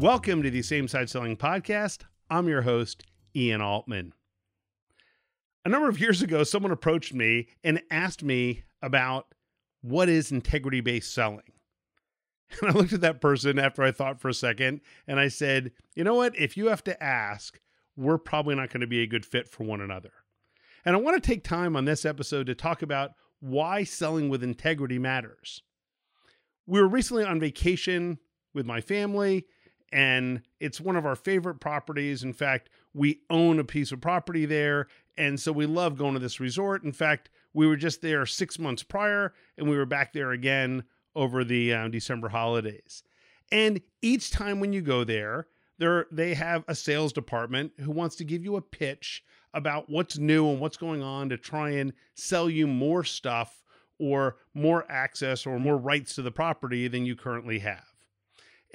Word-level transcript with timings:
Welcome 0.00 0.42
to 0.42 0.50
the 0.50 0.60
Same 0.60 0.88
Side 0.88 1.08
Selling 1.08 1.38
Podcast. 1.38 2.02
I'm 2.28 2.48
your 2.48 2.60
host, 2.60 3.06
Ian 3.34 3.62
Altman. 3.62 4.12
A 5.64 5.70
number 5.70 5.88
of 5.88 5.98
years 5.98 6.20
ago, 6.20 6.44
someone 6.44 6.70
approached 6.70 7.14
me 7.14 7.48
and 7.64 7.80
asked 7.90 8.22
me 8.22 8.64
about 8.82 9.28
what 9.80 10.10
is 10.10 10.30
integrity 10.30 10.82
based 10.82 11.14
selling. 11.14 11.40
And 12.60 12.70
I 12.70 12.74
looked 12.74 12.92
at 12.92 13.00
that 13.00 13.22
person 13.22 13.58
after 13.58 13.82
I 13.82 13.90
thought 13.90 14.20
for 14.20 14.28
a 14.28 14.34
second 14.34 14.82
and 15.06 15.18
I 15.18 15.28
said, 15.28 15.72
you 15.94 16.04
know 16.04 16.14
what? 16.14 16.38
If 16.38 16.58
you 16.58 16.68
have 16.68 16.84
to 16.84 17.02
ask, 17.02 17.58
we're 17.96 18.18
probably 18.18 18.54
not 18.54 18.68
going 18.68 18.82
to 18.82 18.86
be 18.86 19.00
a 19.00 19.06
good 19.06 19.24
fit 19.24 19.48
for 19.48 19.64
one 19.64 19.80
another. 19.80 20.12
And 20.84 20.94
I 20.94 21.00
want 21.00 21.20
to 21.20 21.26
take 21.26 21.42
time 21.42 21.74
on 21.74 21.86
this 21.86 22.04
episode 22.04 22.46
to 22.48 22.54
talk 22.54 22.82
about 22.82 23.12
why 23.40 23.82
selling 23.84 24.28
with 24.28 24.44
integrity 24.44 24.98
matters. 24.98 25.62
We 26.66 26.82
were 26.82 26.86
recently 26.86 27.24
on 27.24 27.40
vacation 27.40 28.18
with 28.52 28.66
my 28.66 28.82
family, 28.82 29.46
and 29.92 30.42
it's 30.60 30.80
one 30.80 30.96
of 30.96 31.06
our 31.06 31.16
favorite 31.16 31.60
properties. 31.60 32.22
In 32.22 32.32
fact, 32.32 32.70
we 32.94 33.20
own 33.30 33.58
a 33.58 33.64
piece 33.64 33.92
of 33.92 34.00
property 34.00 34.46
there, 34.46 34.88
and 35.16 35.38
so 35.38 35.52
we 35.52 35.66
love 35.66 35.96
going 35.96 36.14
to 36.14 36.20
this 36.20 36.40
resort. 36.40 36.82
In 36.82 36.92
fact, 36.92 37.30
we 37.54 37.66
were 37.66 37.76
just 37.76 38.02
there 38.02 38.26
six 38.26 38.58
months 38.58 38.82
prior, 38.82 39.32
and 39.56 39.68
we 39.68 39.76
were 39.76 39.86
back 39.86 40.12
there 40.12 40.32
again 40.32 40.84
over 41.14 41.44
the 41.44 41.72
uh, 41.72 41.88
December 41.88 42.28
holidays. 42.28 43.02
And 43.50 43.80
each 44.02 44.30
time 44.30 44.60
when 44.60 44.72
you 44.72 44.82
go 44.82 45.04
there, 45.04 45.46
there 45.78 46.06
they 46.10 46.34
have 46.34 46.64
a 46.68 46.74
sales 46.74 47.12
department 47.12 47.72
who 47.78 47.90
wants 47.90 48.16
to 48.16 48.24
give 48.24 48.44
you 48.44 48.56
a 48.56 48.62
pitch 48.62 49.22
about 49.54 49.88
what's 49.88 50.18
new 50.18 50.48
and 50.48 50.60
what's 50.60 50.76
going 50.76 51.02
on 51.02 51.28
to 51.30 51.36
try 51.36 51.70
and 51.70 51.92
sell 52.14 52.50
you 52.50 52.66
more 52.66 53.04
stuff 53.04 53.62
or 53.98 54.36
more 54.54 54.84
access 54.90 55.46
or 55.46 55.58
more 55.58 55.78
rights 55.78 56.14
to 56.14 56.22
the 56.22 56.30
property 56.30 56.88
than 56.88 57.06
you 57.06 57.16
currently 57.16 57.58
have. 57.60 57.95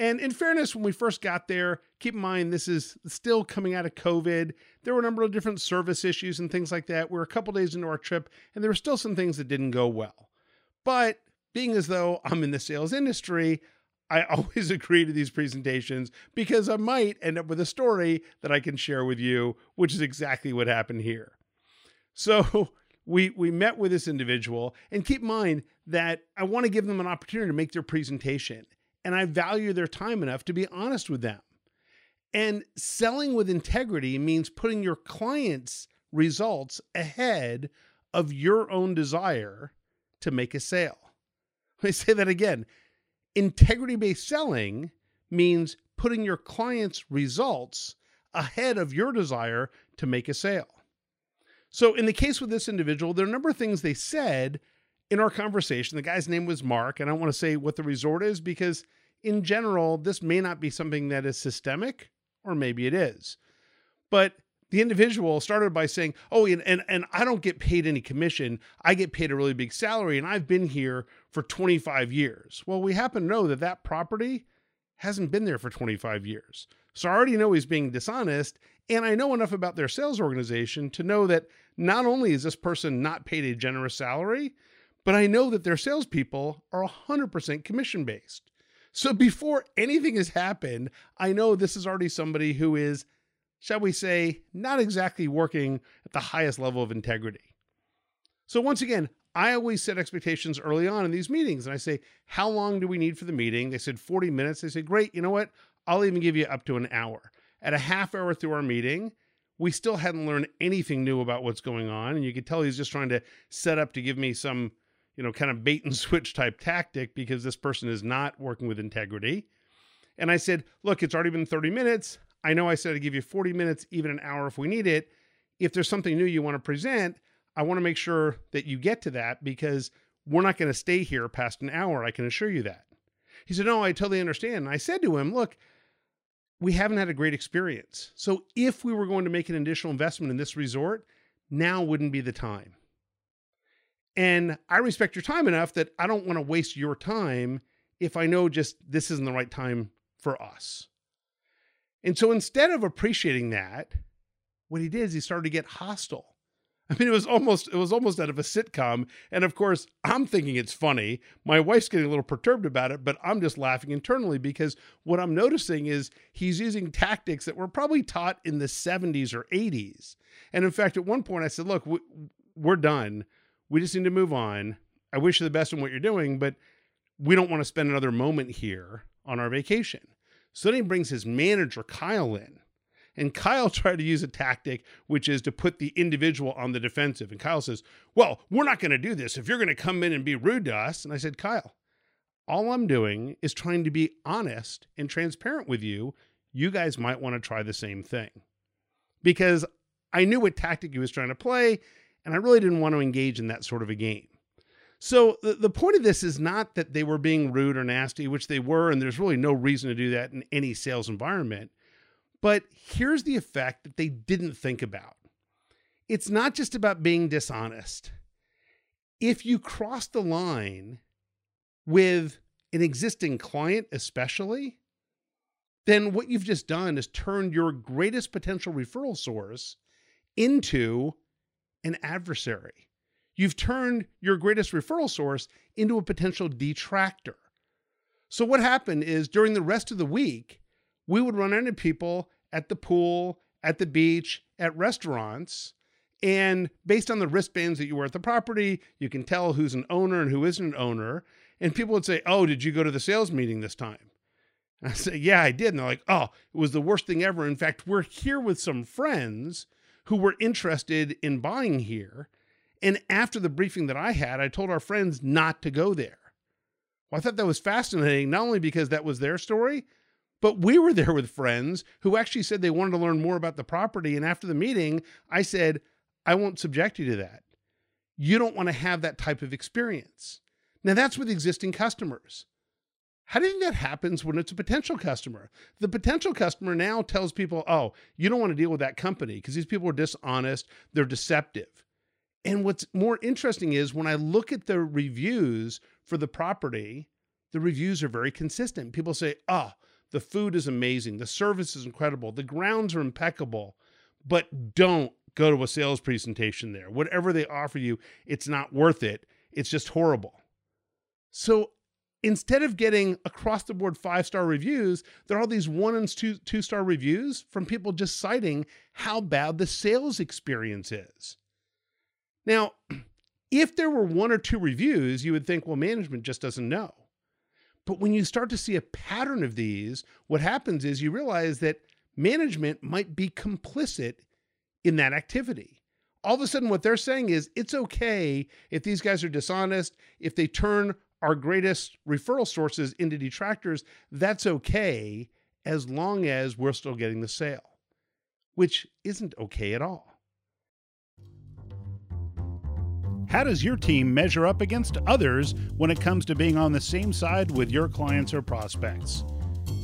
And 0.02 0.20
in 0.20 0.32
fairness, 0.32 0.74
when 0.74 0.84
we 0.84 0.94
first 0.94 1.22
got 1.22 1.48
there, 1.48 1.80
keep 2.00 2.16
in 2.16 2.20
mind 2.20 2.52
this 2.52 2.68
is 2.68 2.98
still 3.06 3.46
coming 3.46 3.76
out 3.76 3.86
of 3.86 3.94
COVID. 3.94 4.54
There 4.82 4.96
were 4.96 5.00
a 5.00 5.04
number 5.04 5.22
of 5.22 5.30
different 5.30 5.62
service 5.62 6.04
issues 6.04 6.40
and 6.40 6.52
things 6.52 6.72
like 6.72 6.88
that. 6.88 7.12
We 7.12 7.20
are 7.20 7.22
a 7.22 7.28
couple 7.28 7.54
days 7.54 7.76
into 7.76 7.86
our 7.86 8.00
trip, 8.00 8.28
and 8.56 8.64
there 8.64 8.72
were 8.72 8.76
still 8.76 8.98
some 8.98 9.16
things 9.16 9.38
that 9.38 9.48
didn't 9.48 9.70
go 9.70 9.88
well. 9.88 10.32
But 10.84 11.20
being 11.54 11.74
as 11.74 11.86
though 11.86 12.20
I'm 12.26 12.44
in 12.44 12.50
the 12.50 12.60
sales 12.60 12.94
industry, 12.94 13.62
I 14.10 14.24
always 14.30 14.72
agree 14.72 15.06
to 15.06 15.14
these 15.14 15.30
presentations 15.30 16.10
because 16.34 16.68
I 16.68 16.78
might 16.78 17.18
end 17.22 17.38
up 17.38 17.46
with 17.46 17.60
a 17.60 17.66
story 17.68 18.24
that 18.42 18.52
I 18.52 18.60
can 18.60 18.78
share 18.78 19.06
with 19.06 19.20
you, 19.20 19.56
which 19.76 19.94
is 19.94 20.02
exactly 20.02 20.52
what 20.52 20.66
happened 20.66 21.04
here. 21.04 21.34
So 22.16 22.70
we 23.06 23.30
we 23.38 23.52
met 23.52 23.78
with 23.78 23.92
this 23.92 24.08
individual 24.08 24.74
and 24.90 25.06
keep 25.06 25.22
in 25.22 25.28
mind 25.28 25.62
that 25.86 26.22
I 26.36 26.46
want 26.46 26.64
to 26.64 26.72
give 26.72 26.88
them 26.88 27.00
an 27.00 27.06
opportunity 27.06 27.50
to 27.50 27.54
make 27.54 27.72
their 27.72 27.84
presentation 27.84 28.66
and 29.04 29.16
I 29.16 29.26
value 29.26 29.74
their 29.74 29.88
time 29.88 30.24
enough 30.24 30.44
to 30.46 30.54
be 30.54 30.68
honest 30.68 31.10
with 31.10 31.22
them. 31.22 31.40
And 32.34 32.64
selling 32.78 33.34
with 33.34 33.50
integrity 33.50 34.18
means 34.18 34.50
putting 34.50 34.84
your 34.84 34.96
client's 34.96 35.88
results 36.12 36.80
ahead 36.96 37.70
of 38.14 38.32
your 38.32 38.72
own 38.72 38.94
desire 38.94 39.74
to 40.22 40.32
make 40.32 40.54
a 40.54 40.60
sale. 40.60 40.98
Let 41.82 41.90
me 41.90 41.92
say 41.92 42.14
that 42.14 42.28
again. 42.28 42.66
Integrity 43.36 43.96
based 43.96 44.28
selling 44.28 44.92
means 45.30 45.78
putting 45.98 46.24
your 46.24 46.38
client's 46.38 47.10
results 47.10 47.96
ahead 48.34 48.78
of 48.78 48.94
your 48.94 49.12
desire 49.12 49.70
to 49.98 50.06
make 50.06 50.30
a 50.30 50.34
sale. 50.34 50.68
So, 51.70 51.94
in 51.96 52.06
the 52.06 52.14
case 52.14 52.42
with 52.42 52.50
this 52.50 52.68
individual, 52.68 53.14
there 53.14 53.26
are 53.26 53.30
a 53.30 53.32
number 53.32 53.50
of 53.50 53.58
things 53.58 53.82
they 53.82 53.94
said 53.94 54.60
in 55.12 55.20
our 55.20 55.30
conversation. 55.30 55.98
The 55.98 56.02
guy's 56.02 56.30
name 56.30 56.46
was 56.48 56.64
Mark, 56.64 57.00
and 57.00 57.10
I 57.10 57.14
want 57.14 57.32
to 57.32 57.38
say 57.38 57.58
what 57.58 57.76
the 57.76 57.84
resort 57.84 58.24
is 58.24 58.40
because, 58.40 58.86
in 59.22 59.44
general, 59.44 59.98
this 59.98 60.24
may 60.24 60.40
not 60.40 60.60
be 60.60 60.72
something 60.72 61.10
that 61.10 61.26
is 61.26 61.38
systemic, 61.38 62.10
or 62.46 62.56
maybe 62.56 62.88
it 62.88 62.94
is. 62.94 63.38
But 64.10 64.34
the 64.72 64.82
individual 64.82 65.42
started 65.42 65.74
by 65.74 65.86
saying, 65.86 66.14
"Oh, 66.32 66.46
and, 66.46 66.62
and 66.62 66.82
and 66.88 67.06
I 67.12 67.26
don't 67.26 67.42
get 67.42 67.60
paid 67.60 67.86
any 67.86 68.00
commission. 68.00 68.60
I 68.84 68.96
get 68.96 69.12
paid 69.12 69.32
a 69.32 69.36
really 69.36 69.54
big 69.54 69.74
salary, 69.74 70.18
and 70.18 70.26
I've 70.26 70.48
been 70.48 70.68
here 70.68 71.06
for 71.30 71.44
25 71.44 72.14
years." 72.14 72.64
Well, 72.66 72.82
we 72.82 72.94
happen 72.94 73.24
to 73.24 73.28
know 73.28 73.48
that 73.48 73.60
that 73.60 73.84
property 73.84 74.46
hasn't 74.98 75.32
been 75.32 75.44
there 75.44 75.58
for 75.58 75.70
25 75.70 76.26
years, 76.26 76.68
so 76.94 77.10
I 77.10 77.14
already 77.14 77.36
know 77.36 77.52
he's 77.52 77.66
being 77.66 77.92
dishonest, 77.92 78.60
and 78.90 79.04
I 79.04 79.16
know 79.16 79.34
enough 79.34 79.52
about 79.52 79.76
their 79.76 79.90
sales 79.90 80.22
organization 80.22 80.90
to 80.92 81.04
know 81.04 81.28
that 81.28 81.48
not 81.76 82.06
only 82.06 82.32
is 82.32 82.44
this 82.44 82.56
person 82.56 83.02
not 83.02 83.26
paid 83.26 83.44
a 83.44 83.56
generous 83.56 83.96
salary, 83.96 84.54
but 85.04 85.16
I 85.16 85.28
know 85.28 85.50
that 85.50 85.64
their 85.64 85.78
salespeople 85.78 86.64
are 86.72 86.88
100% 87.08 87.64
commission 87.64 88.04
based. 88.04 88.44
So 88.92 89.14
before 89.14 89.66
anything 89.78 90.16
has 90.16 90.30
happened, 90.30 90.90
I 91.18 91.34
know 91.34 91.56
this 91.56 91.76
is 91.76 91.88
already 91.88 92.10
somebody 92.10 92.54
who 92.54 92.76
is 92.76 93.06
shall 93.62 93.80
we 93.80 93.92
say, 93.94 94.42
not 94.54 94.80
exactly 94.80 95.28
working 95.28 95.80
at 96.06 96.12
the 96.12 96.20
highest 96.20 96.60
level 96.60 96.84
of 96.84 96.92
integrity. 96.92 97.56
So, 98.48 98.60
once 98.60 98.82
again, 98.82 99.08
I 99.34 99.54
always 99.54 99.82
set 99.82 99.98
expectations 99.98 100.60
early 100.60 100.88
on 100.88 101.06
in 101.06 101.12
these 101.12 101.30
meetings. 101.30 101.66
And 101.66 101.74
I 101.74 101.78
say, 101.78 102.02
How 102.26 102.50
long 102.50 102.82
do 102.82 102.88
we 102.88 102.98
need 102.98 103.18
for 103.18 103.24
the 103.24 103.32
meeting? 103.32 103.70
They 103.70 103.78
said 103.78 103.98
40 103.98 104.30
minutes. 104.30 104.60
They 104.60 104.70
said, 104.70 104.86
Great, 104.86 105.16
you 105.16 105.22
know 105.22 105.30
what? 105.30 105.52
I'll 105.88 106.04
even 106.04 106.20
give 106.20 106.36
you 106.36 106.46
up 106.46 106.66
to 106.66 106.76
an 106.76 106.90
hour. 106.92 107.32
At 107.62 107.74
a 107.74 107.78
half 107.78 108.14
hour 108.14 108.34
through 108.34 108.54
our 108.54 108.62
meeting, 108.62 109.14
we 109.58 109.72
still 109.72 109.96
hadn't 109.96 110.26
learned 110.26 110.48
anything 110.60 111.04
new 111.04 111.22
about 111.22 111.44
what's 111.44 111.62
going 111.62 111.88
on. 111.88 112.16
And 112.16 112.26
you 112.26 112.34
could 112.34 112.48
tell 112.48 112.64
he's 112.64 112.78
just 112.78 112.92
trying 112.92 113.10
to 113.10 113.22
set 113.50 113.78
up 113.78 113.94
to 113.94 114.02
give 114.02 114.18
me 114.18 114.34
some, 114.34 114.72
you 115.16 115.24
know, 115.24 115.32
kind 115.32 115.52
of 115.52 115.64
bait 115.64 115.84
and 115.86 115.96
switch 115.96 116.34
type 116.34 116.60
tactic 116.60 117.16
because 117.16 117.44
this 117.44 117.56
person 117.56 117.90
is 117.90 118.04
not 118.04 118.40
working 118.40 118.68
with 118.68 118.80
integrity. 118.80 119.46
And 120.18 120.32
I 120.32 120.38
said, 120.38 120.64
Look, 120.84 121.04
it's 121.04 121.16
already 121.16 121.30
been 121.30 121.46
30 121.46 121.70
minutes. 121.70 122.18
I 122.44 122.54
know 122.54 122.68
I 122.68 122.76
said 122.76 122.96
I'd 122.96 123.02
give 123.02 123.16
you 123.16 123.22
40 123.22 123.54
minutes, 123.54 123.86
even 123.92 124.12
an 124.12 124.20
hour 124.24 124.48
if 124.48 124.58
we 124.58 124.68
need 124.68 124.88
it. 124.88 125.10
If 125.60 125.74
there's 125.74 125.90
something 125.90 126.18
new 126.18 126.26
you 126.26 126.42
want 126.42 126.56
to 126.56 126.60
present, 126.60 127.18
I 127.56 127.64
want 127.64 127.78
to 127.78 127.84
make 127.84 127.98
sure 127.98 128.38
that 128.52 128.66
you 128.66 128.78
get 128.78 129.02
to 129.04 129.12
that 129.12 129.44
because 129.44 129.92
we're 130.26 130.42
not 130.42 130.58
going 130.58 130.70
to 130.70 130.78
stay 130.78 131.04
here 131.04 131.28
past 131.28 131.62
an 131.62 131.70
hour. 131.70 132.04
I 132.04 132.12
can 132.12 132.26
assure 132.26 132.50
you 132.50 132.64
that. 132.64 132.86
He 133.46 133.54
said, 133.54 133.66
No, 133.66 133.84
I 133.84 133.92
totally 133.92 134.20
understand. 134.20 134.56
And 134.56 134.70
I 134.70 134.78
said 134.78 135.02
to 135.04 135.18
him, 135.18 135.34
Look, 135.34 135.58
we 136.60 136.74
haven't 136.74 136.98
had 136.98 137.10
a 137.10 137.14
great 137.14 137.34
experience. 137.34 138.12
So 138.16 138.44
if 138.56 138.86
we 138.86 138.94
were 138.94 139.08
going 139.08 139.26
to 139.26 139.32
make 139.32 139.50
an 139.50 139.56
additional 139.56 139.92
investment 139.92 140.32
in 140.32 140.38
this 140.38 140.56
resort, 140.56 141.06
now 141.50 141.82
wouldn't 141.82 142.12
be 142.12 142.22
the 142.22 142.32
time. 142.32 142.74
And 144.16 144.58
I 144.68 144.78
respect 144.78 145.16
your 145.16 145.24
time 145.24 145.48
enough 145.48 145.74
that 145.74 145.90
I 145.98 146.08
don't 146.08 146.26
want 146.26 146.38
to 146.38 146.42
waste 146.42 146.76
your 146.76 146.96
time 146.96 147.62
if 148.00 148.18
I 148.18 148.26
know 148.26 148.50
just 148.50 148.76
this 148.88 149.12
isn't 149.12 149.26
the 149.26 149.32
right 149.32 149.50
time 149.50 149.92
for 150.18 150.42
us. 150.42 150.88
And 152.04 152.18
so 152.18 152.32
instead 152.32 152.72
of 152.72 152.84
appreciating 152.84 153.52
that, 153.52 153.94
what 154.68 154.82
he 154.82 154.90
did 154.90 155.02
is 155.04 155.14
he 155.14 155.20
started 155.20 155.44
to 155.44 155.50
get 155.50 155.66
hostile. 155.66 156.32
I 156.90 156.96
mean, 157.00 157.08
it 157.08 157.12
was 157.12 157.26
almost 157.26 157.70
it 157.70 157.76
was 157.76 157.94
almost 157.94 158.20
out 158.20 158.30
of 158.30 158.38
a 158.38 158.42
sitcom. 158.42 159.08
And 159.32 159.46
of 159.46 159.56
course, 159.56 159.88
I'm 160.04 160.26
thinking 160.26 160.58
it's 160.58 160.74
funny. 160.74 161.22
My 161.46 161.62
wife's 161.62 161.88
getting 161.88 162.06
a 162.06 162.10
little 162.10 162.24
perturbed 162.24 162.66
about 162.66 162.92
it, 162.92 163.06
but 163.06 163.18
I'm 163.24 163.40
just 163.40 163.58
laughing 163.58 163.92
internally 163.92 164.38
because 164.38 164.76
what 165.04 165.20
I'm 165.20 165.34
noticing 165.34 165.86
is 165.86 166.10
he's 166.34 166.60
using 166.60 166.92
tactics 166.92 167.46
that 167.46 167.56
were 167.56 167.70
probably 167.70 168.04
taught 168.04 168.40
in 168.44 168.60
the 168.60 168.66
70s 168.66 169.34
or 169.34 169.48
80s. 169.54 170.18
And 170.52 170.66
in 170.66 170.72
fact, 170.72 170.98
at 170.98 171.06
one 171.06 171.24
point 171.24 171.46
I 171.46 171.48
said, 171.48 171.66
"Look, 171.66 171.88
we're 172.56 172.76
done. 172.76 173.24
We 173.72 173.80
just 173.80 173.96
need 173.96 174.04
to 174.04 174.12
move 174.12 174.34
on. 174.34 174.78
I 175.14 175.18
wish 175.18 175.40
you 175.40 175.46
the 175.46 175.50
best 175.50 175.74
in 175.74 175.82
what 175.82 175.92
you're 175.92 176.00
doing, 176.00 176.38
but 176.38 176.56
we 177.18 177.36
don't 177.36 177.50
want 177.50 177.62
to 177.62 177.66
spend 177.66 177.90
another 177.90 178.12
moment 178.12 178.52
here 178.52 179.04
on 179.26 179.40
our 179.40 179.50
vacation." 179.50 180.02
So 180.54 180.70
then 180.70 180.76
he 180.76 180.82
brings 180.82 181.10
his 181.10 181.26
manager, 181.26 181.84
Kyle, 181.84 182.36
in. 182.36 182.60
And 183.16 183.34
Kyle 183.34 183.70
tried 183.72 183.98
to 183.98 184.04
use 184.04 184.24
a 184.24 184.28
tactic, 184.28 184.84
which 185.08 185.28
is 185.28 185.42
to 185.44 185.52
put 185.52 185.80
the 185.80 185.94
individual 185.96 186.54
on 186.54 186.72
the 186.72 186.80
defensive. 186.80 187.32
And 187.32 187.40
Kyle 187.40 187.62
says, 187.62 187.84
Well, 188.16 188.42
we're 188.50 188.64
not 188.64 188.80
going 188.80 188.92
to 188.92 188.98
do 188.98 189.16
this 189.16 189.38
if 189.38 189.48
you're 189.48 189.58
going 189.58 189.68
to 189.68 189.76
come 189.76 190.04
in 190.04 190.14
and 190.14 190.26
be 190.26 190.36
rude 190.36 190.66
to 190.66 190.76
us. 190.76 191.06
And 191.06 191.14
I 191.14 191.18
said, 191.18 191.38
Kyle, 191.38 191.76
all 192.48 192.72
I'm 192.72 192.88
doing 192.88 193.38
is 193.42 193.54
trying 193.54 193.84
to 193.84 193.92
be 193.92 194.12
honest 194.26 194.88
and 194.98 195.10
transparent 195.10 195.68
with 195.68 195.82
you. 195.82 196.14
You 196.54 196.72
guys 196.72 196.98
might 196.98 197.22
want 197.22 197.36
to 197.36 197.40
try 197.40 197.64
the 197.64 197.74
same 197.74 198.04
thing. 198.04 198.30
Because 199.24 199.66
I 200.12 200.26
knew 200.26 200.40
what 200.40 200.58
tactic 200.58 200.92
he 200.92 201.00
was 201.00 201.12
trying 201.12 201.30
to 201.30 201.36
play, 201.36 201.80
and 202.26 202.34
I 202.34 202.38
really 202.38 202.60
didn't 202.60 202.80
want 202.80 202.94
to 202.94 203.02
engage 203.02 203.40
in 203.40 203.48
that 203.48 203.64
sort 203.64 203.82
of 203.82 203.90
a 203.90 203.96
game. 203.96 204.28
So 205.00 205.38
the, 205.42 205.56
the 205.56 205.70
point 205.70 205.96
of 205.96 206.04
this 206.04 206.22
is 206.22 206.40
not 206.40 206.76
that 206.76 206.94
they 206.94 207.04
were 207.04 207.18
being 207.18 207.52
rude 207.52 207.76
or 207.76 207.84
nasty, 207.84 208.28
which 208.28 208.48
they 208.48 208.60
were, 208.60 208.92
and 208.92 209.02
there's 209.02 209.20
really 209.20 209.38
no 209.38 209.52
reason 209.52 209.90
to 209.90 209.96
do 209.96 210.12
that 210.12 210.32
in 210.32 210.44
any 210.52 210.76
sales 210.76 211.10
environment. 211.10 211.72
But 212.42 212.64
here's 212.72 213.24
the 213.24 213.36
effect 213.36 213.84
that 213.84 213.98
they 213.98 214.10
didn't 214.10 214.58
think 214.58 214.82
about. 214.82 215.16
It's 216.08 216.30
not 216.30 216.54
just 216.54 216.76
about 216.76 217.02
being 217.02 217.30
dishonest. 217.30 218.12
If 219.20 219.46
you 219.46 219.58
cross 219.58 220.08
the 220.08 220.22
line 220.22 221.00
with 221.86 222.38
an 222.74 222.82
existing 222.82 223.38
client, 223.38 223.88
especially, 223.92 224.78
then 225.86 226.14
what 226.14 226.30
you've 226.30 226.44
just 226.44 226.68
done 226.68 226.98
is 226.98 227.08
turned 227.08 227.54
your 227.54 227.72
greatest 227.72 228.32
potential 228.32 228.74
referral 228.74 229.18
source 229.18 229.78
into 230.38 231.14
an 231.84 231.98
adversary 232.04 232.88
you've 233.36 233.56
turned 233.56 234.06
your 234.20 234.38
greatest 234.38 234.72
referral 234.72 235.10
source 235.10 235.48
into 235.76 235.98
a 235.98 236.04
potential 236.04 236.48
detractor. 236.48 237.38
So, 238.30 238.46
what 238.46 238.60
happened 238.60 239.04
is 239.04 239.28
during 239.28 239.54
the 239.54 239.62
rest 239.62 239.92
of 239.92 239.98
the 239.98 240.06
week, 240.06 240.62
we 241.08 241.22
would 241.22 241.36
run 241.36 241.54
into 241.54 241.74
people 241.74 242.30
at 242.54 242.70
the 242.70 242.76
pool, 242.76 243.40
at 243.64 243.78
the 243.78 243.86
beach, 243.86 244.44
at 244.60 244.78
restaurants. 244.78 245.74
And 246.24 246.70
based 246.86 247.10
on 247.10 247.18
the 247.18 247.28
wristbands 247.28 247.80
that 247.80 247.88
you 247.88 247.96
wear 247.96 248.06
at 248.06 248.14
the 248.14 248.20
property, 248.20 248.80
you 249.00 249.10
can 249.10 249.24
tell 249.24 249.54
who's 249.54 249.74
an 249.74 249.88
owner 249.90 250.22
and 250.22 250.30
who 250.30 250.46
isn't 250.46 250.64
an 250.64 250.76
owner. 250.76 251.24
And 251.60 251.74
people 251.74 251.94
would 251.94 252.06
say, 252.06 252.22
Oh, 252.26 252.46
did 252.46 252.64
you 252.64 252.72
go 252.72 252.84
to 252.84 252.92
the 252.92 253.00
sales 253.00 253.32
meeting 253.32 253.62
this 253.62 253.76
time? 253.76 254.12
And 254.82 254.92
I 254.92 254.94
say, 254.94 255.18
Yeah, 255.18 255.42
I 255.42 255.52
did. 255.52 255.70
And 255.70 255.80
they're 255.80 255.88
like, 255.88 256.04
Oh, 256.08 256.26
it 256.26 256.58
was 256.58 256.72
the 256.72 256.82
worst 256.82 257.08
thing 257.08 257.24
ever. 257.24 257.48
In 257.48 257.58
fact, 257.58 257.88
we're 257.88 258.04
here 258.04 258.40
with 258.40 258.60
some 258.60 258.84
friends 258.84 259.66
who 260.06 260.16
were 260.16 260.36
interested 260.40 261.16
in 261.22 261.40
buying 261.40 261.80
here. 261.80 262.30
And 262.82 263.02
after 263.10 263.40
the 263.40 263.50
briefing 263.50 263.88
that 263.88 263.98
I 263.98 264.12
had, 264.12 264.40
I 264.40 264.48
told 264.48 264.70
our 264.70 264.80
friends 264.80 265.22
not 265.22 265.62
to 265.62 265.72
go 265.72 265.94
there. 265.94 266.18
Well, 267.10 267.20
I 267.20 267.22
thought 267.22 267.36
that 267.36 267.46
was 267.46 267.60
fascinating, 267.60 268.30
not 268.30 268.42
only 268.42 268.60
because 268.60 268.90
that 268.90 269.06
was 269.06 269.20
their 269.20 269.38
story, 269.38 269.86
but 270.42 270.60
we 270.60 270.80
were 270.80 270.94
there 270.94 271.14
with 271.14 271.30
friends 271.30 271.84
who 272.02 272.18
actually 272.18 272.44
said 272.44 272.62
they 272.62 272.70
wanted 272.70 272.92
to 272.92 272.98
learn 272.98 273.22
more 273.22 273.36
about 273.36 273.58
the 273.58 273.64
property. 273.64 274.16
And 274.16 274.26
after 274.26 274.48
the 274.48 274.56
meeting, 274.56 275.04
I 275.30 275.42
said, 275.44 275.82
I 276.26 276.36
won't 276.36 276.60
subject 276.60 277.00
you 277.00 277.06
to 277.12 277.16
that. 277.18 277.44
You 278.18 278.38
don't 278.38 278.56
want 278.56 278.68
to 278.70 278.74
have 278.74 279.02
that 279.02 279.18
type 279.18 279.42
of 279.42 279.54
experience. 279.54 280.42
Now, 280.84 280.94
that's 280.94 281.18
with 281.18 281.30
existing 281.30 281.72
customers. 281.72 282.46
How 283.32 283.40
do 283.40 283.46
you 283.46 283.54
think 283.54 283.64
that 283.64 283.76
happens 283.76 284.26
when 284.26 284.38
it's 284.38 284.52
a 284.52 284.56
potential 284.56 284.98
customer? 284.98 285.50
The 285.80 285.88
potential 285.88 286.34
customer 286.34 286.76
now 286.76 287.02
tells 287.02 287.32
people, 287.32 287.64
oh, 287.66 287.94
you 288.18 288.28
don't 288.28 288.42
want 288.42 288.52
to 288.52 288.62
deal 288.62 288.70
with 288.70 288.82
that 288.82 288.98
company 288.98 289.36
because 289.36 289.56
these 289.56 289.66
people 289.66 289.88
are 289.88 289.94
dishonest, 289.94 290.68
they're 290.92 291.06
deceptive. 291.06 291.70
And 292.44 292.66
what's 292.66 292.86
more 292.94 293.20
interesting 293.22 293.72
is 293.72 293.94
when 293.94 294.06
I 294.06 294.16
look 294.16 294.52
at 294.52 294.66
the 294.66 294.82
reviews 294.82 295.80
for 296.04 296.18
the 296.18 296.28
property, 296.28 297.08
the 297.54 297.62
reviews 297.62 298.04
are 298.04 298.10
very 298.10 298.32
consistent. 298.32 298.92
People 298.92 299.14
say, 299.14 299.36
oh, 299.48 299.72
the 300.12 300.20
food 300.20 300.54
is 300.54 300.68
amazing, 300.68 301.18
the 301.18 301.26
service 301.26 301.78
is 301.78 301.86
incredible, 301.86 302.34
the 302.34 302.44
grounds 302.44 302.96
are 302.96 303.00
impeccable, 303.00 303.78
but 304.28 304.76
don't 304.76 305.14
go 305.36 305.56
to 305.56 305.64
a 305.64 305.70
sales 305.70 306.02
presentation 306.02 306.74
there. 306.74 306.90
Whatever 306.90 307.32
they 307.32 307.46
offer 307.46 307.80
you, 307.80 307.98
it's 308.26 308.50
not 308.50 308.74
worth 308.74 309.04
it. 309.04 309.26
It's 309.54 309.70
just 309.70 309.88
horrible. 309.88 310.34
So 311.32 311.72
instead 312.24 312.64
of 312.64 312.78
getting 312.78 313.18
across 313.26 313.64
the 313.64 313.74
board 313.74 313.98
five 313.98 314.26
star 314.26 314.46
reviews, 314.46 315.04
there 315.28 315.38
are 315.38 315.42
all 315.42 315.48
these 315.48 315.70
one 315.70 315.96
and 315.96 316.08
two, 316.08 316.36
two 316.36 316.62
star 316.62 316.84
reviews 316.84 317.46
from 317.50 317.66
people 317.66 317.92
just 317.92 318.20
citing 318.20 318.66
how 318.94 319.22
bad 319.22 319.58
the 319.58 319.68
sales 319.68 320.20
experience 320.20 320.92
is. 320.92 321.38
Now, 322.46 322.74
if 323.52 323.76
there 323.76 323.90
were 323.90 324.04
one 324.04 324.32
or 324.32 324.38
two 324.38 324.60
reviews, 324.60 325.26
you 325.26 325.32
would 325.34 325.48
think, 325.48 325.68
well, 325.68 325.76
management 325.76 326.24
just 326.24 326.42
doesn't 326.42 326.70
know. 326.70 326.94
But 327.86 328.00
when 328.00 328.14
you 328.14 328.24
start 328.24 328.50
to 328.52 328.58
see 328.58 328.76
a 328.76 328.82
pattern 328.82 329.44
of 329.44 329.56
these, 329.56 330.04
what 330.28 330.42
happens 330.42 330.86
is 330.86 331.02
you 331.02 331.12
realize 331.12 331.60
that 331.60 331.82
management 332.16 332.84
might 332.84 333.16
be 333.16 333.30
complicit 333.30 334.16
in 334.84 334.96
that 334.98 335.14
activity. 335.14 335.82
All 336.24 336.36
of 336.36 336.42
a 336.42 336.48
sudden, 336.48 336.70
what 336.70 336.84
they're 336.84 336.98
saying 336.98 337.30
is 337.30 337.50
it's 337.56 337.74
okay 337.74 338.48
if 338.70 338.84
these 338.84 339.02
guys 339.02 339.24
are 339.24 339.30
dishonest, 339.30 339.96
if 340.20 340.36
they 340.36 340.46
turn 340.46 340.94
our 341.22 341.36
greatest 341.36 341.98
referral 342.08 342.48
sources 342.48 342.94
into 342.94 343.18
detractors, 343.18 343.84
that's 344.12 344.46
okay 344.46 345.30
as 345.66 345.90
long 345.90 346.26
as 346.26 346.58
we're 346.58 346.74
still 346.74 346.96
getting 346.96 347.22
the 347.22 347.28
sale, 347.28 347.62
which 348.56 348.88
isn't 349.04 349.34
okay 349.40 349.74
at 349.74 349.82
all. 349.82 350.08
How 353.30 353.46
does 353.46 353.64
your 353.64 353.78
team 353.78 354.14
measure 354.14 354.46
up 354.46 354.60
against 354.60 354.98
others 355.08 355.56
when 355.78 355.90
it 355.90 356.02
comes 356.02 356.26
to 356.26 356.36
being 356.36 356.58
on 356.58 356.74
the 356.74 356.82
same 356.82 357.14
side 357.14 357.50
with 357.52 357.72
your 357.72 357.88
clients 357.88 358.34
or 358.34 358.42
prospects? 358.42 359.24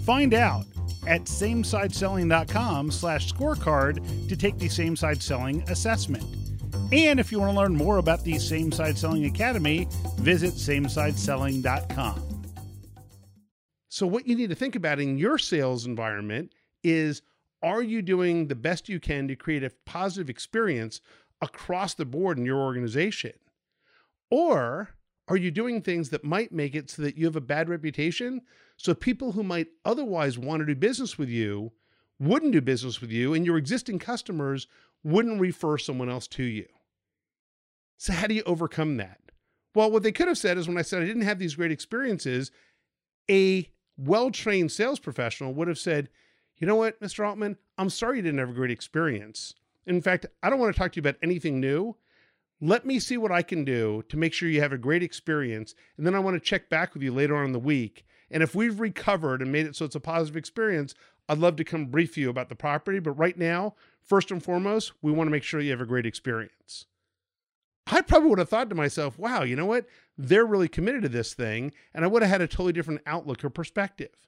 Find 0.03 0.33
out 0.33 0.65
at 1.05 1.21
samesideselling.com 1.23 2.91
slash 2.91 3.31
scorecard 3.31 4.27
to 4.27 4.35
take 4.35 4.57
the 4.57 4.67
Same 4.67 4.97
Side 4.97 5.21
Selling 5.21 5.63
assessment. 5.69 6.46
And 6.91 7.19
if 7.19 7.33
you 7.33 7.39
want 7.39 7.51
to 7.51 7.59
learn 7.59 7.75
more 7.75 7.97
about 7.97 8.23
the 8.23 8.39
Same 8.39 8.71
Side 8.71 8.97
Selling 8.97 9.25
Academy, 9.25 9.89
visit 10.19 10.53
samesideselling.com. 10.53 12.23
So, 13.89 14.07
what 14.07 14.25
you 14.25 14.35
need 14.35 14.49
to 14.49 14.55
think 14.55 14.75
about 14.77 14.99
in 14.99 15.17
your 15.17 15.37
sales 15.37 15.85
environment 15.85 16.53
is 16.85 17.23
are 17.61 17.81
you 17.81 18.01
doing 18.01 18.47
the 18.47 18.55
best 18.55 18.87
you 18.87 19.01
can 19.01 19.27
to 19.27 19.35
create 19.35 19.63
a 19.65 19.71
positive 19.85 20.29
experience 20.29 21.01
across 21.41 21.93
the 21.93 22.05
board 22.05 22.37
in 22.37 22.45
your 22.45 22.59
organization? 22.59 23.33
Or 24.31 24.89
are 25.27 25.37
you 25.37 25.51
doing 25.51 25.81
things 25.81 26.09
that 26.11 26.23
might 26.23 26.53
make 26.53 26.73
it 26.73 26.89
so 26.89 27.01
that 27.01 27.17
you 27.17 27.25
have 27.25 27.35
a 27.35 27.41
bad 27.41 27.67
reputation? 27.67 28.41
So 28.77 28.93
people 28.93 29.33
who 29.33 29.43
might 29.43 29.67
otherwise 29.83 30.37
want 30.37 30.61
to 30.61 30.65
do 30.65 30.75
business 30.75 31.17
with 31.17 31.27
you 31.27 31.73
wouldn't 32.17 32.53
do 32.53 32.61
business 32.61 33.01
with 33.01 33.11
you, 33.11 33.33
and 33.33 33.45
your 33.45 33.57
existing 33.57 33.99
customers 33.99 34.67
wouldn't 35.03 35.41
refer 35.41 35.77
someone 35.77 36.09
else 36.09 36.27
to 36.27 36.43
you. 36.43 36.65
So, 37.97 38.13
how 38.13 38.27
do 38.27 38.35
you 38.35 38.43
overcome 38.45 38.97
that? 38.97 39.19
Well, 39.73 39.91
what 39.91 40.03
they 40.03 40.11
could 40.11 40.27
have 40.27 40.37
said 40.37 40.57
is 40.57 40.67
when 40.67 40.77
I 40.77 40.83
said 40.83 41.01
I 41.01 41.05
didn't 41.05 41.23
have 41.23 41.39
these 41.39 41.55
great 41.55 41.71
experiences, 41.71 42.51
a 43.29 43.69
well 43.97 44.31
trained 44.31 44.71
sales 44.71 44.99
professional 44.99 45.53
would 45.53 45.67
have 45.67 45.79
said, 45.79 46.09
You 46.57 46.67
know 46.67 46.75
what, 46.75 46.99
Mr. 47.01 47.27
Altman, 47.27 47.57
I'm 47.77 47.89
sorry 47.89 48.17
you 48.17 48.23
didn't 48.23 48.39
have 48.39 48.49
a 48.49 48.53
great 48.53 48.71
experience. 48.71 49.55
In 49.85 50.01
fact, 50.01 50.25
I 50.43 50.49
don't 50.49 50.59
want 50.59 50.73
to 50.73 50.79
talk 50.79 50.91
to 50.93 50.97
you 50.97 51.01
about 51.01 51.19
anything 51.23 51.59
new. 51.59 51.95
Let 52.59 52.85
me 52.85 52.99
see 52.99 53.17
what 53.17 53.31
I 53.31 53.41
can 53.41 53.63
do 53.63 54.03
to 54.09 54.17
make 54.17 54.33
sure 54.33 54.49
you 54.49 54.61
have 54.61 54.73
a 54.73 54.77
great 54.77 55.03
experience. 55.03 55.75
And 55.95 56.05
then 56.05 56.15
I 56.15 56.19
want 56.19 56.35
to 56.35 56.39
check 56.39 56.69
back 56.69 56.93
with 56.93 57.03
you 57.03 57.13
later 57.13 57.35
on 57.35 57.45
in 57.45 57.51
the 57.51 57.59
week. 57.59 58.03
And 58.29 58.43
if 58.43 58.55
we've 58.55 58.79
recovered 58.79 59.41
and 59.41 59.51
made 59.51 59.65
it 59.65 59.75
so 59.75 59.85
it's 59.85 59.95
a 59.95 59.99
positive 59.99 60.35
experience, 60.35 60.93
I'd 61.29 61.37
love 61.37 61.55
to 61.57 61.63
come 61.63 61.85
brief 61.85 62.17
you 62.17 62.29
about 62.29 62.49
the 62.49 62.55
property. 62.55 62.99
But 62.99 63.11
right 63.11 63.37
now, 63.37 63.75
first 64.01 64.31
and 64.31 64.43
foremost, 64.43 64.93
we 65.01 65.11
want 65.11 65.27
to 65.27 65.31
make 65.31 65.43
sure 65.43 65.59
you 65.59 65.71
have 65.71 65.81
a 65.81 65.85
great 65.85 66.05
experience. 66.05 66.85
I 67.89 68.01
probably 68.01 68.29
would 68.29 68.39
have 68.39 68.49
thought 68.49 68.69
to 68.69 68.75
myself, 68.75 69.17
wow, 69.17 69.43
you 69.43 69.55
know 69.55 69.65
what? 69.65 69.85
They're 70.17 70.45
really 70.45 70.67
committed 70.67 71.03
to 71.03 71.09
this 71.09 71.33
thing. 71.33 71.71
And 71.93 72.03
I 72.03 72.07
would 72.07 72.21
have 72.21 72.31
had 72.31 72.41
a 72.41 72.47
totally 72.47 72.73
different 72.73 73.01
outlook 73.05 73.43
or 73.43 73.49
perspective. 73.49 74.27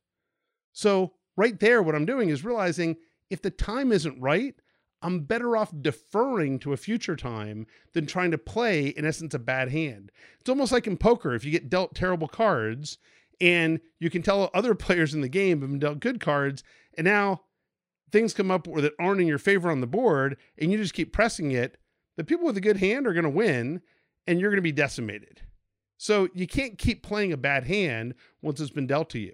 So, 0.71 1.13
right 1.35 1.59
there, 1.59 1.81
what 1.81 1.95
I'm 1.95 2.05
doing 2.05 2.29
is 2.29 2.45
realizing 2.45 2.97
if 3.29 3.41
the 3.41 3.49
time 3.49 3.91
isn't 3.91 4.19
right, 4.21 4.55
I'm 5.01 5.21
better 5.21 5.55
off 5.55 5.73
deferring 5.81 6.59
to 6.59 6.73
a 6.73 6.77
future 6.77 7.15
time 7.15 7.67
than 7.93 8.05
trying 8.05 8.31
to 8.31 8.37
play, 8.37 8.87
in 8.87 9.05
essence, 9.05 9.33
a 9.33 9.39
bad 9.39 9.71
hand. 9.71 10.11
It's 10.39 10.49
almost 10.49 10.71
like 10.71 10.87
in 10.87 10.97
poker 10.97 11.33
if 11.33 11.45
you 11.45 11.51
get 11.51 11.69
dealt 11.69 11.95
terrible 11.95 12.27
cards 12.27 12.97
and 13.39 13.79
you 13.99 14.09
can 14.09 14.21
tell 14.21 14.49
other 14.53 14.75
players 14.75 15.13
in 15.13 15.21
the 15.21 15.29
game 15.29 15.61
have 15.61 15.69
been 15.69 15.79
dealt 15.79 15.99
good 15.99 16.19
cards, 16.19 16.63
and 16.97 17.05
now 17.05 17.41
things 18.11 18.33
come 18.33 18.51
up 18.51 18.65
that 18.65 18.93
aren't 18.99 19.21
in 19.21 19.27
your 19.27 19.37
favor 19.37 19.69
on 19.71 19.81
the 19.81 19.87
board, 19.87 20.37
and 20.57 20.71
you 20.71 20.77
just 20.77 20.93
keep 20.93 21.13
pressing 21.13 21.51
it, 21.51 21.77
the 22.19 22.25
people 22.25 22.45
with 22.45 22.57
a 22.57 22.61
good 22.61 22.75
hand 22.75 23.07
are 23.07 23.13
going 23.13 23.23
to 23.23 23.29
win 23.29 23.79
and 24.27 24.41
you're 24.41 24.49
going 24.49 24.57
to 24.57 24.61
be 24.61 24.73
decimated. 24.73 25.39
So 25.95 26.27
you 26.33 26.47
can't 26.47 26.77
keep 26.77 27.01
playing 27.01 27.31
a 27.31 27.37
bad 27.37 27.63
hand 27.63 28.13
once 28.41 28.59
it's 28.59 28.71
been 28.71 28.87
dealt 28.87 29.09
to 29.11 29.19
you. 29.19 29.31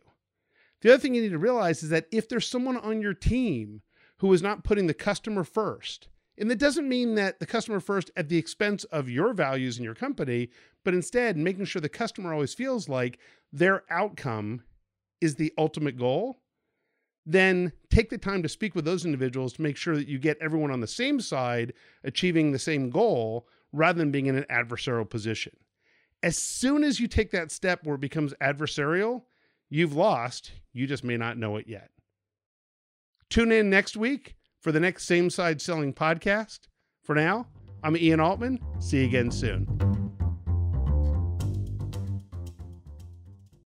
The 0.81 0.93
other 0.93 0.99
thing 0.99 1.15
you 1.15 1.23
need 1.23 1.29
to 1.29 1.39
realize 1.39 1.81
is 1.81 1.89
that 1.89 2.05
if 2.11 2.29
there's 2.29 2.47
someone 2.47 2.77
on 2.77 3.01
your 3.01 3.15
team 3.15 3.81
who 4.19 4.31
is 4.33 4.43
not 4.43 4.63
putting 4.63 4.85
the 4.85 4.93
customer 4.93 5.43
first. 5.43 6.09
And 6.37 6.47
that 6.51 6.59
doesn't 6.59 6.87
mean 6.87 7.15
that 7.15 7.39
the 7.39 7.47
customer 7.47 7.79
first 7.79 8.11
at 8.15 8.29
the 8.29 8.37
expense 8.37 8.83
of 8.83 9.09
your 9.09 9.33
values 9.33 9.79
in 9.79 9.83
your 9.83 9.95
company, 9.95 10.49
but 10.83 10.93
instead 10.93 11.37
making 11.37 11.65
sure 11.65 11.81
the 11.81 11.89
customer 11.89 12.33
always 12.33 12.53
feels 12.53 12.87
like 12.87 13.17
their 13.51 13.81
outcome 13.89 14.61
is 15.21 15.35
the 15.35 15.51
ultimate 15.57 15.97
goal. 15.97 16.37
Then 17.25 17.71
take 17.89 18.09
the 18.09 18.17
time 18.17 18.43
to 18.43 18.49
speak 18.49 18.75
with 18.75 18.85
those 18.85 19.05
individuals 19.05 19.53
to 19.53 19.61
make 19.61 19.77
sure 19.77 19.95
that 19.95 20.07
you 20.07 20.19
get 20.19 20.37
everyone 20.39 20.71
on 20.71 20.81
the 20.81 20.87
same 20.87 21.19
side 21.19 21.73
achieving 22.03 22.51
the 22.51 22.59
same 22.59 22.89
goal 22.89 23.47
rather 23.71 23.97
than 23.97 24.11
being 24.11 24.27
in 24.27 24.37
an 24.37 24.45
adversarial 24.49 25.09
position. 25.09 25.53
As 26.21 26.37
soon 26.37 26.83
as 26.83 26.99
you 26.99 27.07
take 27.07 27.31
that 27.31 27.51
step 27.51 27.81
where 27.83 27.95
it 27.95 28.01
becomes 28.01 28.33
adversarial, 28.41 29.23
you've 29.69 29.95
lost. 29.95 30.51
You 30.73 30.87
just 30.87 31.03
may 31.03 31.17
not 31.17 31.37
know 31.37 31.57
it 31.57 31.67
yet. 31.67 31.89
Tune 33.29 33.51
in 33.51 33.69
next 33.69 33.97
week 33.97 34.35
for 34.61 34.71
the 34.71 34.79
next 34.79 35.05
Same 35.05 35.29
Side 35.29 35.61
Selling 35.61 35.93
podcast. 35.93 36.61
For 37.03 37.15
now, 37.15 37.47
I'm 37.83 37.97
Ian 37.97 38.19
Altman. 38.19 38.59
See 38.79 38.99
you 38.99 39.05
again 39.05 39.31
soon. 39.31 40.04